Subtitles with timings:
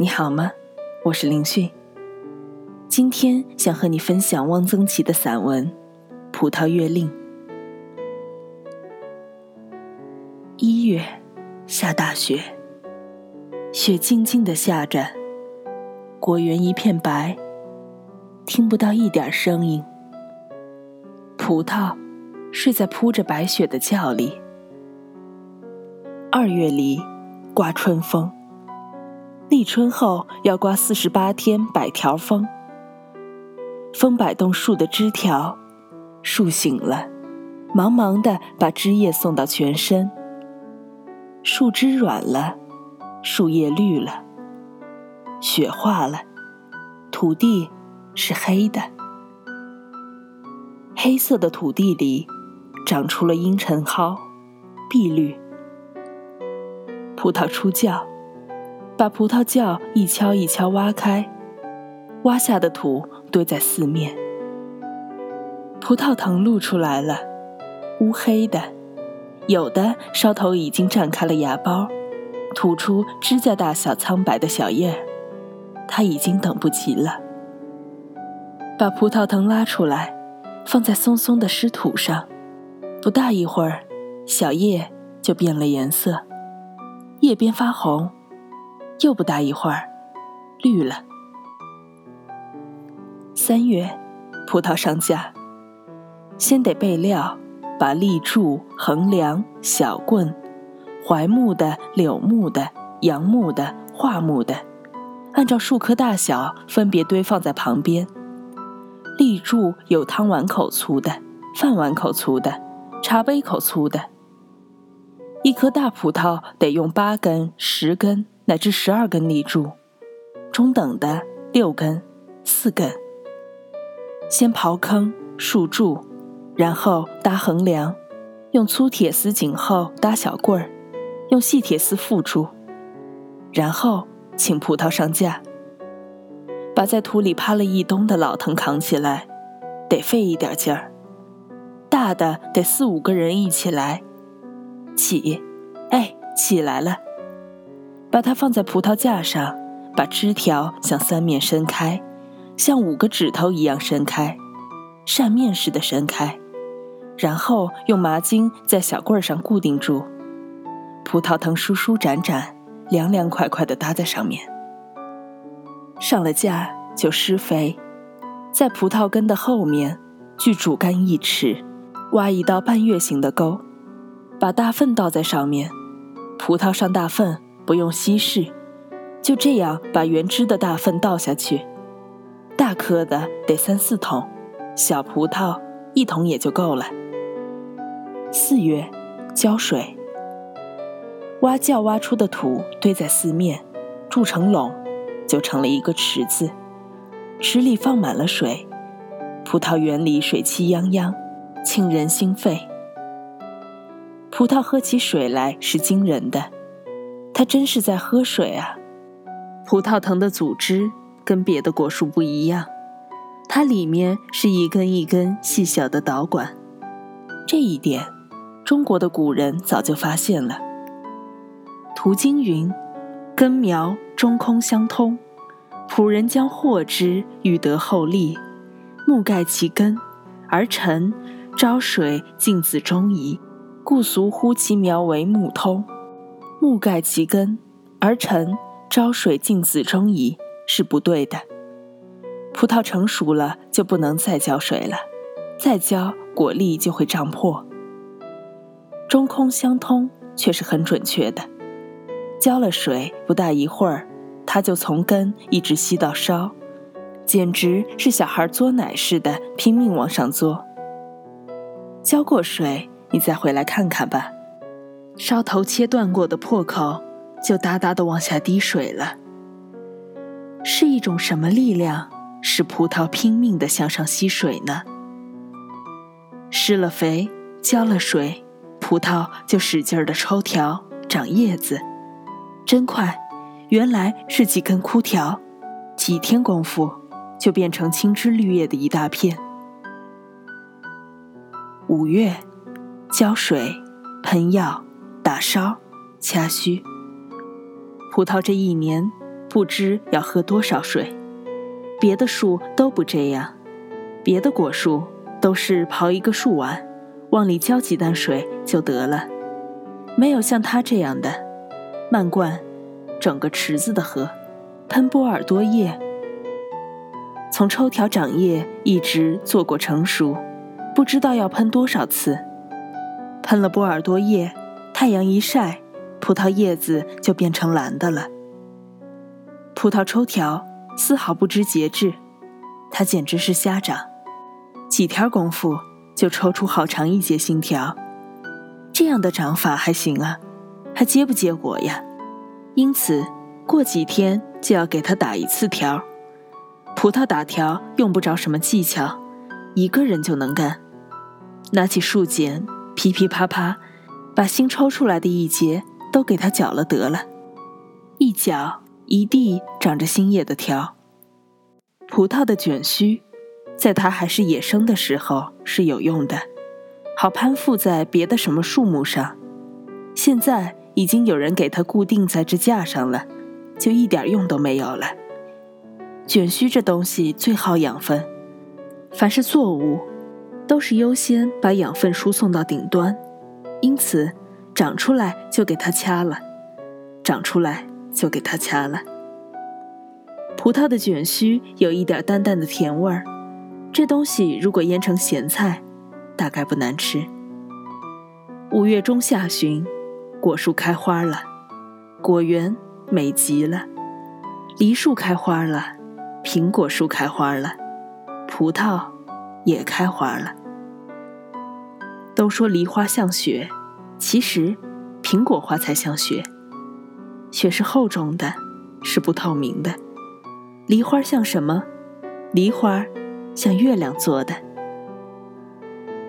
[0.00, 0.52] 你好吗？
[1.04, 1.68] 我是林迅。
[2.86, 5.66] 今天想和你分享汪曾祺的散文
[6.30, 7.10] 《葡萄月令》。
[10.56, 11.02] 一月，
[11.66, 12.38] 下大雪，
[13.72, 15.04] 雪静静的下着，
[16.20, 17.36] 果园一片白，
[18.46, 19.82] 听不到一点声音。
[21.36, 21.96] 葡萄
[22.52, 24.40] 睡在铺着白雪的窖里。
[26.30, 27.02] 二月里，
[27.52, 28.30] 刮春风。
[29.48, 32.46] 立春后要刮四十八天百条风，
[33.94, 35.56] 风摆动树的枝条，
[36.22, 37.08] 树醒了，
[37.74, 40.10] 忙忙的把枝叶送到全身。
[41.42, 42.56] 树枝软了，
[43.22, 44.22] 树叶绿了，
[45.40, 46.18] 雪化了，
[47.10, 47.70] 土地
[48.14, 48.82] 是黑的，
[50.94, 52.26] 黑色的土地里
[52.84, 54.18] 长出了阴沉蒿、
[54.90, 55.34] 碧绿。
[57.16, 58.06] 葡萄出窖。
[58.98, 61.30] 把葡萄窖一锹一锹挖开，
[62.24, 64.12] 挖下的土堆在四面。
[65.80, 67.20] 葡萄藤露出来了，
[68.00, 68.60] 乌黑的，
[69.46, 71.86] 有的梢头已经绽开了芽苞，
[72.56, 74.98] 吐出指甲大小苍白的小叶儿。
[75.86, 77.20] 他已经等不及了。
[78.76, 80.12] 把葡萄藤拉出来，
[80.66, 82.26] 放在松松的湿土上，
[83.00, 83.84] 不大一会儿，
[84.26, 84.90] 小叶
[85.22, 86.18] 就变了颜色，
[87.20, 88.10] 叶边发红。
[89.00, 89.88] 又不大一会儿，
[90.62, 91.04] 绿了。
[93.34, 93.98] 三月，
[94.46, 95.32] 葡萄上架，
[96.36, 97.38] 先得备料，
[97.78, 100.34] 把立柱、横梁、小棍，
[101.06, 102.68] 槐木的、柳木的、
[103.02, 104.56] 杨木的、桦木的，
[105.34, 108.06] 按照树棵大小分别堆放在旁边。
[109.16, 111.22] 立柱有汤碗口粗的、
[111.54, 112.60] 饭碗口粗的、
[113.02, 114.00] 茶杯口粗的。
[115.44, 118.26] 一颗大葡萄得用八根、十根。
[118.48, 119.72] 乃至十二根立柱，
[120.50, 121.20] 中等的
[121.52, 122.00] 六根、
[122.44, 122.90] 四根。
[124.30, 126.02] 先刨坑、竖柱，
[126.56, 127.94] 然后搭横梁，
[128.52, 130.70] 用粗铁丝紧后搭小棍儿，
[131.28, 132.48] 用细铁丝附住，
[133.52, 135.42] 然后请葡萄上架。
[136.74, 139.28] 把在土里趴了一冬的老藤扛起来，
[139.90, 140.90] 得费一点劲儿，
[141.90, 144.02] 大的得四五个人一起来。
[144.96, 145.42] 起，
[145.90, 146.96] 哎，起来了。
[148.10, 149.54] 把它放在葡萄架上，
[149.94, 152.02] 把枝条向三面伸开，
[152.56, 154.36] 像五个指头一样伸开，
[155.04, 156.38] 扇面似的伸开，
[157.16, 160.04] 然后用麻筋在小棍上固定住。
[161.04, 162.56] 葡萄藤舒舒展展，
[162.90, 164.40] 凉凉快快地搭在上面。
[166.00, 167.78] 上了架就施肥，
[168.50, 169.98] 在葡萄根的后面，
[170.38, 171.64] 距主干一尺，
[172.12, 173.60] 挖一道半月形的沟，
[174.40, 175.70] 把大粪倒在上面，
[176.38, 177.38] 葡萄上大粪。
[177.68, 178.46] 不用稀释，
[179.20, 181.66] 就这样把原汁的大粪倒下去。
[182.56, 184.26] 大颗的得三四桶，
[184.74, 185.60] 小葡萄
[185.92, 186.86] 一桶也就够了。
[188.32, 188.88] 四月，
[189.34, 189.98] 浇水。
[191.42, 193.62] 挖窖挖出的土堆在四面，
[194.08, 194.72] 筑成垄，
[195.26, 196.50] 就成了一个池子。
[197.38, 198.66] 池里放满了水，
[199.44, 201.12] 葡萄园里水气泱泱，
[201.66, 202.60] 沁人心肺。
[204.30, 206.44] 葡萄喝起水来是惊人的。
[207.38, 208.76] 它真是在喝水啊！
[209.64, 210.90] 葡萄藤的组织
[211.24, 212.66] 跟别的果树不一样，
[213.48, 216.56] 它里面是一根一根细小的导管。
[217.46, 218.04] 这一点，
[218.64, 220.58] 中国的古人早就发现了。
[221.94, 222.74] 图经云
[223.36, 225.16] ：“根苗中空相通，
[225.88, 228.36] 仆人将获之，欲得厚利，
[229.06, 229.96] 木盖其根
[230.48, 231.14] 而成，
[231.56, 233.38] 招水进子中矣，
[233.84, 235.84] 故俗呼其苗为木通。”
[236.60, 237.58] 木盖其根
[238.00, 238.56] 而成，
[238.90, 240.36] 招水进子中矣，
[240.66, 241.38] 是不对的。
[242.52, 244.96] 葡萄成熟了就不能再浇水了，
[245.56, 247.64] 再浇果粒就会胀破。
[249.08, 251.42] 中空相通却是很准确的，
[252.40, 254.08] 浇了水不大一会儿，
[254.44, 256.50] 它就从根一直吸到梢，
[257.24, 260.64] 简直是小孩嘬奶似的拼命往上嘬。
[262.02, 264.32] 浇过水，你再回来看看吧。
[265.18, 267.02] 梢头切断过的破口，
[267.44, 269.16] 就哒哒的往下滴水了。
[270.64, 272.08] 是一种什么力量
[272.40, 274.82] 使葡萄拼命的向上吸水呢？
[276.50, 277.28] 施了肥，
[277.60, 278.44] 浇了水，
[278.80, 281.80] 葡萄就使劲儿的抽条、长叶子，
[282.64, 283.18] 真快！
[283.70, 285.40] 原来是几根枯条，
[285.96, 286.90] 几天功夫
[287.40, 289.36] 就变成青枝绿叶的一大片。
[291.88, 292.36] 五月，
[293.10, 293.74] 浇水，
[294.22, 294.84] 喷药。
[295.22, 295.76] 打梢，
[296.20, 296.82] 掐须。
[298.12, 299.10] 葡萄这一年
[299.48, 301.14] 不知要喝多少水。
[302.00, 303.54] 别的树都不这样，
[304.22, 305.02] 别的果树
[305.40, 306.86] 都是刨一个树碗，
[307.30, 309.26] 往里浇几担水就得了，
[310.16, 311.30] 没有像它这样的，
[312.10, 312.60] 漫灌
[313.20, 314.30] 整个池子的喝，
[314.88, 315.98] 喷波尔多叶，
[317.52, 320.36] 从抽条长叶一直做过成熟，
[320.94, 322.38] 不知道要喷多少次。
[323.42, 324.52] 喷了波尔多叶，
[325.00, 325.80] 太阳一晒，
[326.20, 328.26] 葡萄叶子就变成蓝的了。
[329.72, 330.66] 葡萄抽条
[330.96, 332.14] 丝毫不知节制，
[332.90, 333.96] 它简直是瞎长，
[334.90, 335.78] 几天功夫
[336.16, 337.94] 就抽出好长一截新条。
[338.92, 340.40] 这样的长法还行啊，
[340.92, 342.02] 还结不结果呀？
[342.74, 343.24] 因此，
[343.68, 346.02] 过几天就要给它打一次条。
[346.96, 349.22] 葡萄打条用不着什么技巧，
[349.76, 350.80] 一个人就能干。
[351.70, 352.66] 拿起树剪。
[352.96, 353.78] 噼噼啪啪，
[354.38, 355.82] 把新抽出来的一节
[356.12, 357.24] 都给它搅了得了，
[358.18, 360.94] 一搅一地长着新叶的条。
[362.06, 363.20] 葡萄的卷须，
[363.76, 366.36] 在它还是野生的时候是有用的，
[367.16, 369.36] 好攀附在别的什么树木上。
[370.14, 373.26] 现在已经有人给它固定在这架上了，
[373.76, 375.08] 就一点用都没有了。
[376.28, 378.24] 卷须这东西最耗养分，
[379.10, 379.98] 凡是作物。
[380.68, 383.16] 都是优先把养分输送到顶端，
[383.80, 384.32] 因此
[384.74, 386.38] 长出来就给它掐了，
[387.22, 389.00] 长出来就给它掐了。
[390.56, 393.22] 葡萄的卷须有一点淡淡的甜味儿，
[393.92, 395.80] 这东西如果腌成咸菜，
[396.36, 397.24] 大概不难吃。
[398.72, 399.86] 五月中下旬，
[400.40, 401.42] 果树开花了，
[402.20, 402.76] 果园
[403.10, 403.86] 美极了，
[404.78, 405.92] 梨树开花了，
[406.42, 407.74] 苹果树开花了，
[408.48, 409.00] 葡萄
[409.64, 410.54] 也开花了。
[412.38, 413.68] 都说梨花像雪，
[414.16, 414.76] 其实
[415.24, 416.40] 苹果花才像雪。
[417.50, 418.54] 雪是厚重的，
[419.02, 419.92] 是不透明的。
[420.86, 421.82] 梨花像什么？
[422.52, 423.04] 梨花
[423.56, 424.54] 像月亮做的。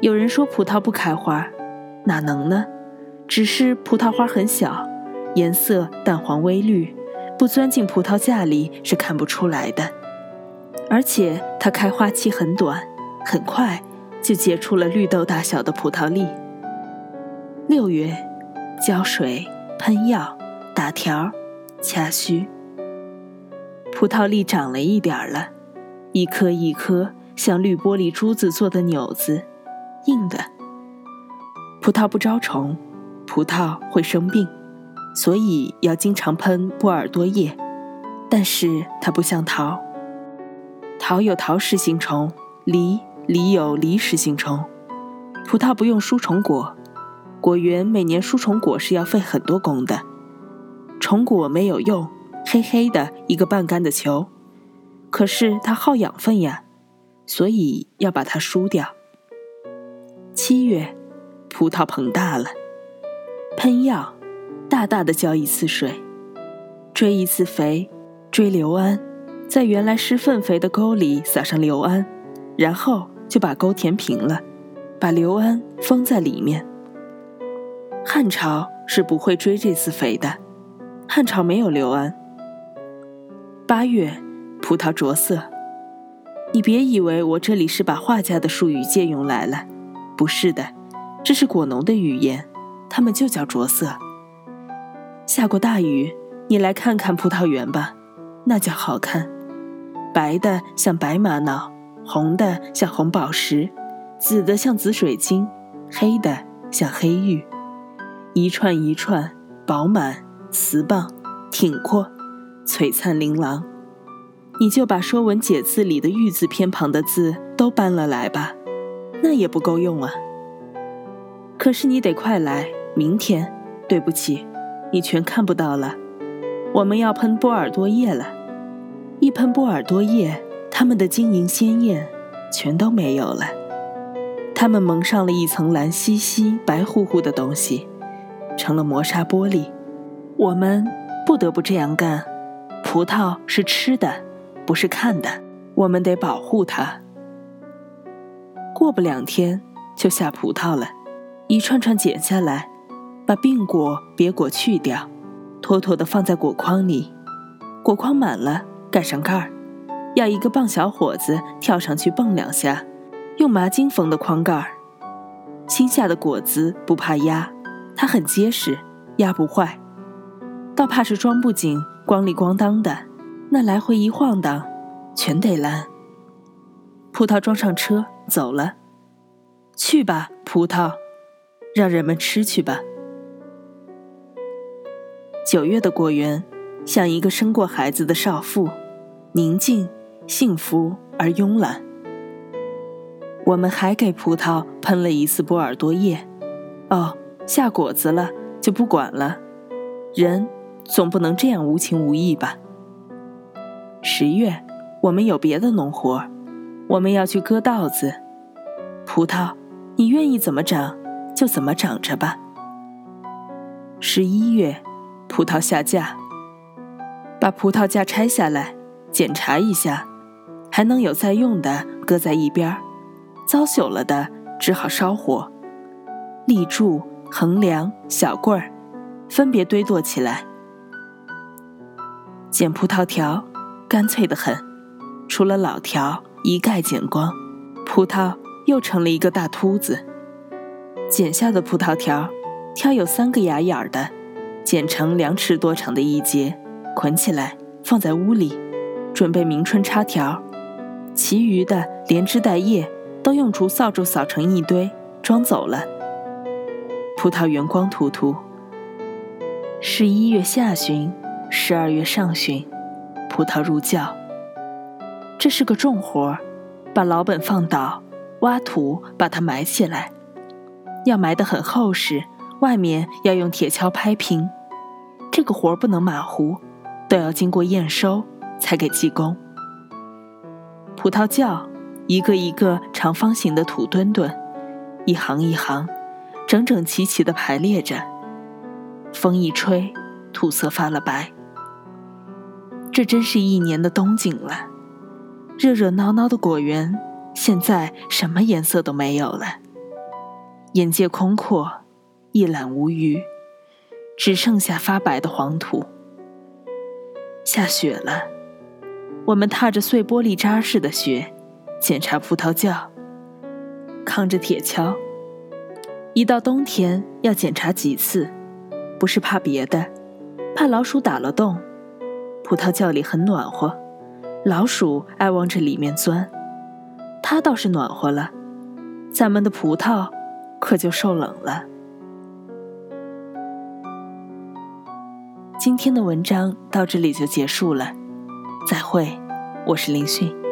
[0.00, 1.48] 有人说葡萄不开花，
[2.04, 2.66] 哪能呢？
[3.26, 4.88] 只是葡萄花很小，
[5.34, 6.94] 颜色淡黄微绿，
[7.36, 9.90] 不钻进葡萄架里是看不出来的。
[10.88, 12.80] 而且它开花期很短，
[13.24, 13.82] 很快。
[14.26, 16.26] 就结出了绿豆大小的葡萄粒。
[17.68, 18.12] 六月，
[18.84, 19.46] 浇水、
[19.78, 20.36] 喷药、
[20.74, 21.30] 打条、
[21.80, 22.48] 掐须。
[23.92, 25.50] 葡萄粒长了一点了，
[26.10, 29.44] 一颗一颗像绿玻璃珠子做的纽子，
[30.06, 30.40] 硬的。
[31.80, 32.76] 葡萄不招虫，
[33.28, 34.48] 葡萄会生病，
[35.14, 37.56] 所以要经常喷波尔多液。
[38.28, 39.80] 但是它不像桃，
[40.98, 42.32] 桃有桃实性虫，
[42.64, 42.98] 梨。
[43.26, 44.64] 梨有梨实性虫，
[45.44, 46.76] 葡萄不用输虫果，
[47.40, 50.00] 果园每年输虫果是要费很多工的。
[51.00, 52.08] 虫果没有用，
[52.46, 54.26] 黑黑的一个半干的球，
[55.10, 56.62] 可是它耗养分呀，
[57.26, 58.86] 所以要把它输掉。
[60.32, 60.96] 七月，
[61.50, 62.44] 葡萄膨大了，
[63.56, 64.14] 喷药，
[64.68, 66.00] 大大的浇一次水，
[66.94, 67.90] 追一次肥，
[68.30, 69.00] 追硫胺，
[69.48, 72.06] 在原来施粪肥的沟里撒上硫胺，
[72.56, 73.08] 然后。
[73.28, 74.40] 就把沟填平了，
[75.00, 76.66] 把刘安封在里面。
[78.04, 80.34] 汉朝是不会追这次肥的，
[81.08, 82.14] 汉朝没有刘安。
[83.66, 84.12] 八月，
[84.62, 85.42] 葡萄着色。
[86.52, 89.66] 你别以为我这里是把画家的术语借用来了，
[90.16, 90.64] 不是的，
[91.24, 92.46] 这是果农的语言，
[92.88, 93.88] 他们就叫着色。
[95.26, 96.14] 下过大雨，
[96.48, 97.94] 你来看看葡萄园吧，
[98.44, 99.28] 那叫好看，
[100.14, 101.72] 白的像白玛瑙。
[102.06, 103.68] 红的像红宝石，
[104.16, 105.46] 紫的像紫水晶，
[105.90, 106.38] 黑的
[106.70, 107.44] 像黑玉，
[108.32, 109.32] 一串一串，
[109.66, 111.10] 饱满、瓷棒、
[111.50, 112.08] 挺阔、
[112.64, 113.64] 璀璨琳琅。
[114.60, 118.54] 你就把《说文解字》里的“玉”字偏旁的字都搬了来吧，
[119.20, 120.10] 那也不够用啊。
[121.58, 123.52] 可是你得快来，明天，
[123.88, 124.46] 对不起，
[124.92, 125.96] 你全看不到了。
[126.72, 128.28] 我们要喷波尔多液了，
[129.18, 130.42] 一喷波尔多液。
[130.78, 132.06] 它们的晶莹鲜艳，
[132.52, 133.46] 全都没有了。
[134.54, 137.88] 它们蒙上了一层蓝兮兮、白乎乎的东西，
[138.58, 139.70] 成了磨砂玻璃。
[140.36, 140.86] 我们
[141.24, 142.22] 不得不这样干。
[142.84, 144.22] 葡萄是吃的，
[144.66, 145.30] 不是看的。
[145.76, 147.00] 我们得保护它。
[148.74, 149.62] 过不两天
[149.96, 150.90] 就下葡萄了，
[151.46, 152.68] 一串串剪下来，
[153.24, 155.08] 把病果、瘪果去掉，
[155.62, 157.14] 妥妥的放在果筐里。
[157.82, 159.50] 果筐满了，盖上盖儿。
[160.16, 162.82] 要一个棒小伙子跳上去蹦两下，
[163.36, 164.68] 用麻筋缝的筐盖儿。
[165.68, 167.52] 新下的果子不怕压，
[167.94, 168.78] 它很结实，
[169.18, 169.78] 压不坏。
[170.74, 172.96] 倒怕是装不紧，咣里咣当的，
[173.50, 174.66] 那来回一晃荡，
[175.14, 175.84] 全得烂。
[177.12, 178.76] 葡萄装上车走了，
[179.76, 180.92] 去吧，葡萄，
[181.74, 182.80] 让人们吃去吧。
[185.46, 186.42] 九月的果园，
[186.86, 188.70] 像一个生过孩子的少妇，
[189.32, 189.88] 宁静、
[190.26, 191.82] 幸福而慵懒。
[193.44, 196.18] 我们还给葡萄喷了一次波尔多液。
[196.90, 197.16] 哦，
[197.46, 198.30] 下果子了
[198.60, 199.38] 就不管了。
[200.14, 200.48] 人
[200.84, 202.56] 总不能这样无情无义吧？
[204.02, 204.64] 十月，
[205.02, 206.22] 我们有别的农活，
[206.88, 208.14] 我们要去割稻子。
[209.04, 209.52] 葡萄，
[209.96, 210.96] 你愿意怎么长
[211.34, 212.36] 就怎么长着吧。
[214.00, 214.76] 十一月。
[215.28, 216.16] 葡萄下架，
[217.40, 218.74] 把葡萄架拆下来
[219.10, 220.06] 检查一下，
[220.76, 222.76] 还能有再用的搁在一边儿
[223.48, 224.28] 糟朽了的
[224.60, 225.50] 只好烧火。
[226.46, 228.70] 立柱、横梁、小棍儿
[229.26, 230.44] 分别堆垛起来。
[232.50, 233.42] 剪葡萄条，
[233.88, 234.54] 干脆的很，
[235.26, 237.32] 除了老条一概剪光，
[237.86, 240.04] 葡萄又成了一个大秃子。
[241.10, 242.28] 剪下的葡萄条，
[242.74, 244.10] 挑有三个牙眼儿的。
[244.62, 246.60] 剪成两尺多长的一节，
[246.94, 248.58] 捆起来放在屋里，
[249.14, 250.42] 准备明春插条。
[251.16, 252.88] 其余的连枝带叶
[253.22, 254.88] 都用除扫帚扫成一堆，
[255.22, 255.82] 装走了。
[257.16, 258.36] 葡萄园光秃秃。
[259.80, 261.10] 十一月下旬，
[261.50, 262.64] 十二月上旬，
[263.30, 264.14] 葡萄入窖。
[265.38, 266.38] 这是个重活儿
[266.94, 268.02] 把老本放倒，
[268.40, 270.12] 挖土把它埋起来，
[271.06, 272.22] 要埋得很厚实，
[272.60, 274.48] 外面要用铁锹拍平。
[275.32, 276.56] 这个活儿不能马虎，
[277.08, 278.22] 都要经过验收
[278.60, 279.36] 才给技工。
[280.96, 281.68] 葡萄窖，
[282.06, 284.34] 一个一个长方形的土墩墩，
[285.04, 285.86] 一行一行，
[286.48, 288.02] 整整齐齐的排列着。
[289.12, 289.92] 风一吹，
[290.32, 291.32] 土色发了白。
[292.90, 294.66] 这真是一年的冬景了。
[295.58, 296.98] 热热闹闹的果园，
[297.34, 299.46] 现在什么颜色都没有了。
[300.72, 301.70] 眼界空阔，
[302.32, 303.22] 一览无余。
[304.18, 305.84] 只剩下发白的黄土。
[307.44, 308.22] 下雪了，
[309.26, 311.34] 我们踏着碎玻璃渣似的雪，
[311.80, 312.88] 检查葡萄窖，
[314.04, 314.94] 扛着铁锹。
[316.14, 318.30] 一到冬天要检查几次，
[319.00, 319.84] 不是怕别的，
[320.54, 321.58] 怕老鼠打了洞。
[322.44, 323.76] 葡萄窖里很暖和，
[324.44, 326.30] 老鼠爱往这里面钻。
[327.20, 328.30] 它倒是暖和了，
[329.10, 330.08] 咱们的葡萄
[330.60, 331.64] 可就受冷了。
[335.58, 337.90] 今天的文章到这里就结束了，
[338.66, 339.06] 再会，
[339.64, 340.45] 我是林迅。